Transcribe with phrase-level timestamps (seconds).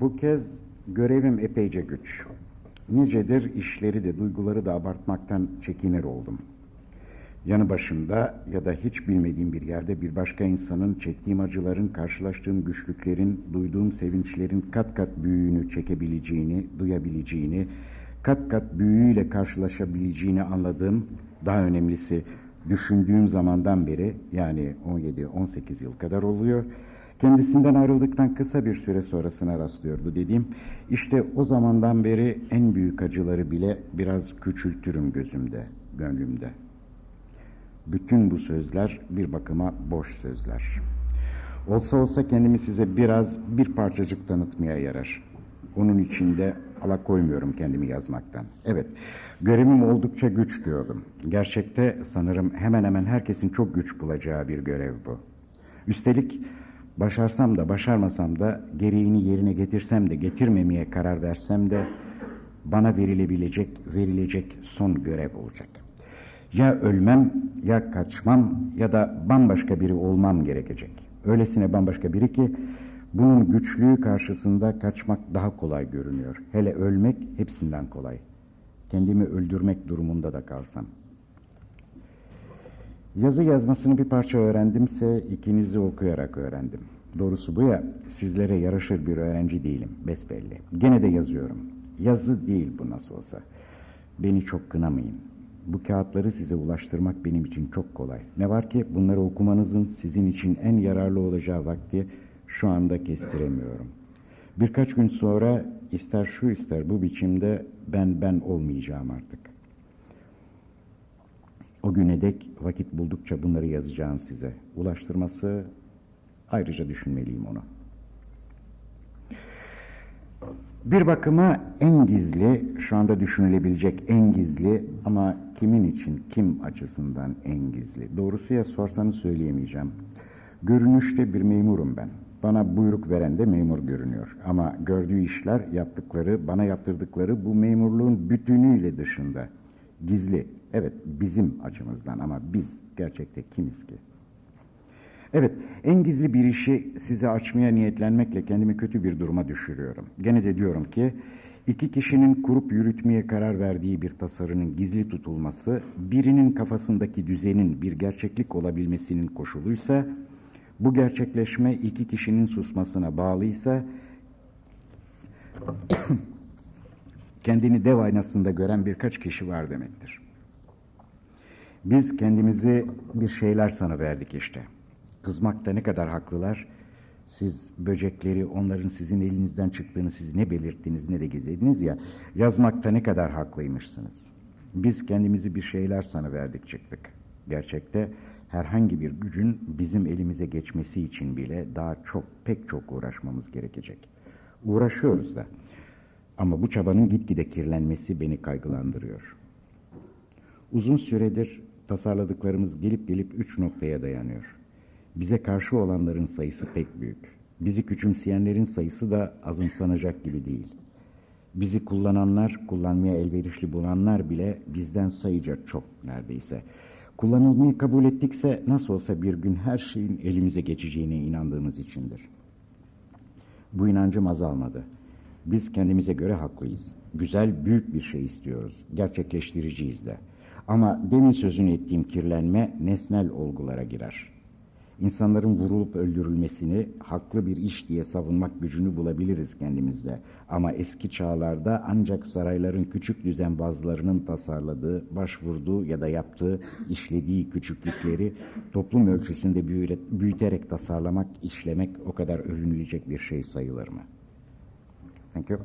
[0.00, 2.26] Bu kez görevim epeyce güç.
[2.88, 6.38] Nicedir işleri de duyguları da abartmaktan çekinir oldum.
[7.46, 13.44] Yanı başımda ya da hiç bilmediğim bir yerde bir başka insanın çektiğim acıların, karşılaştığım güçlüklerin,
[13.52, 17.66] duyduğum sevinçlerin kat kat büyüğünü çekebileceğini, duyabileceğini,
[18.22, 21.06] kat kat büyüğüyle karşılaşabileceğini anladığım,
[21.46, 22.22] daha önemlisi
[22.68, 26.64] düşündüğüm zamandan beri yani 17-18 yıl kadar oluyor.
[27.18, 30.48] Kendisinden ayrıldıktan kısa bir süre sonrasına rastlıyordu dediğim.
[30.90, 35.66] İşte o zamandan beri en büyük acıları bile biraz küçültürüm gözümde,
[35.98, 36.50] gönlümde.
[37.86, 40.62] Bütün bu sözler bir bakıma boş sözler.
[41.68, 45.22] Olsa olsa kendimi size biraz bir parçacık tanıtmaya yarar.
[45.76, 48.44] Onun içinde alakoymuyorum kendimi yazmaktan.
[48.64, 48.86] Evet,
[49.40, 51.04] görevim oldukça güç diyordum.
[51.28, 55.18] Gerçekte sanırım hemen hemen herkesin çok güç bulacağı bir görev bu.
[55.86, 56.40] Üstelik
[56.96, 61.86] başarsam da başarmasam da gereğini yerine getirsem de getirmemeye karar versem de
[62.64, 65.68] bana verilebilecek, verilecek son görev olacak.
[66.52, 67.32] Ya ölmem,
[67.64, 70.90] ya kaçmam ya da bambaşka biri olmam gerekecek.
[71.24, 72.50] Öylesine bambaşka biri ki
[73.14, 76.36] bunun güçlüğü karşısında kaçmak daha kolay görünüyor.
[76.52, 78.18] Hele ölmek hepsinden kolay.
[78.88, 80.86] Kendimi öldürmek durumunda da kalsam.
[83.16, 86.80] Yazı yazmasını bir parça öğrendimse ikinizi okuyarak öğrendim.
[87.18, 90.58] Doğrusu bu ya sizlere yaraşır bir öğrenci değilim besbelli.
[90.78, 91.56] Gene de yazıyorum.
[92.00, 93.40] Yazı değil bu nasıl olsa.
[94.18, 95.14] Beni çok kınamayın.
[95.66, 98.20] Bu kağıtları size ulaştırmak benim için çok kolay.
[98.36, 102.06] Ne var ki bunları okumanızın sizin için en yararlı olacağı vakti
[102.46, 103.86] şu anda kestiremiyorum.
[104.56, 109.53] Birkaç gün sonra ister şu ister bu biçimde ben ben olmayacağım artık.
[111.84, 114.52] O güne dek vakit buldukça bunları yazacağım size.
[114.76, 115.64] Ulaştırması
[116.50, 117.62] ayrıca düşünmeliyim onu.
[120.84, 127.72] Bir bakıma en gizli, şu anda düşünülebilecek en gizli ama kimin için, kim açısından en
[127.72, 128.16] gizli?
[128.16, 129.92] Doğrusuya sorsanız söyleyemeyeceğim.
[130.62, 132.08] Görünüşte bir memurum ben.
[132.42, 134.36] Bana buyruk veren de memur görünüyor.
[134.46, 139.48] Ama gördüğü işler, yaptıkları, bana yaptırdıkları bu memurluğun bütünüyle dışında.
[140.06, 140.46] Gizli.
[140.74, 143.94] Evet, bizim açımızdan ama biz gerçekte kimiz ki?
[145.34, 145.52] Evet,
[145.84, 150.06] en gizli bir işi size açmaya niyetlenmekle kendimi kötü bir duruma düşürüyorum.
[150.20, 151.14] Gene de diyorum ki,
[151.66, 158.54] iki kişinin kurup yürütmeye karar verdiği bir tasarının gizli tutulması, birinin kafasındaki düzenin bir gerçeklik
[158.54, 160.06] olabilmesinin koşuluysa,
[160.80, 163.84] bu gerçekleşme iki kişinin susmasına bağlıysa,
[167.44, 170.24] kendini dev aynasında gören birkaç kişi var demektir.
[171.84, 174.62] Biz kendimizi bir şeyler sanıverdik işte.
[175.22, 176.68] Kızmakta ne kadar haklılar.
[177.24, 181.98] Siz böcekleri onların sizin elinizden çıktığını siz ne belirttiniz ne de gizlediniz ya.
[182.34, 184.26] Yazmakta ne kadar haklıymışsınız.
[184.74, 187.00] Biz kendimizi bir şeyler sanıverdik çıktık.
[187.48, 188.10] Gerçekte
[188.48, 193.98] herhangi bir gücün bizim elimize geçmesi için bile daha çok pek çok uğraşmamız gerekecek.
[194.64, 195.46] Uğraşıyoruz da.
[196.38, 199.36] Ama bu çabanın gitgide kirlenmesi beni kaygılandırıyor.
[200.72, 204.56] Uzun süredir tasarladıklarımız gelip gelip üç noktaya dayanıyor.
[205.16, 207.34] Bize karşı olanların sayısı pek büyük.
[207.60, 210.66] Bizi küçümseyenlerin sayısı da azımsanacak gibi değil.
[211.54, 216.62] Bizi kullananlar, kullanmaya elverişli bulanlar bile bizden sayıca çok neredeyse.
[217.16, 222.20] Kullanılmayı kabul ettikse nasıl olsa bir gün her şeyin elimize geçeceğine inandığımız içindir.
[223.72, 224.84] Bu inancım azalmadı.
[225.46, 226.94] Biz kendimize göre haklıyız.
[227.14, 228.78] Güzel, büyük bir şey istiyoruz.
[228.94, 230.16] Gerçekleştireceğiz de.
[230.68, 234.34] Ama demin sözünü ettiğim kirlenme nesnel olgulara girer.
[235.00, 240.20] İnsanların vurulup öldürülmesini haklı bir iş diye savunmak gücünü bulabiliriz kendimizde.
[240.48, 246.60] Ama eski çağlarda ancak sarayların küçük düzenbazlarının tasarladığı, başvurduğu ya da yaptığı,
[246.90, 248.32] işlediği küçüklükleri
[248.72, 249.68] toplum ölçüsünde
[250.10, 254.00] büyüterek tasarlamak, işlemek o kadar övünülecek bir şey sayılır mı?
[255.34, 255.58] Thank you.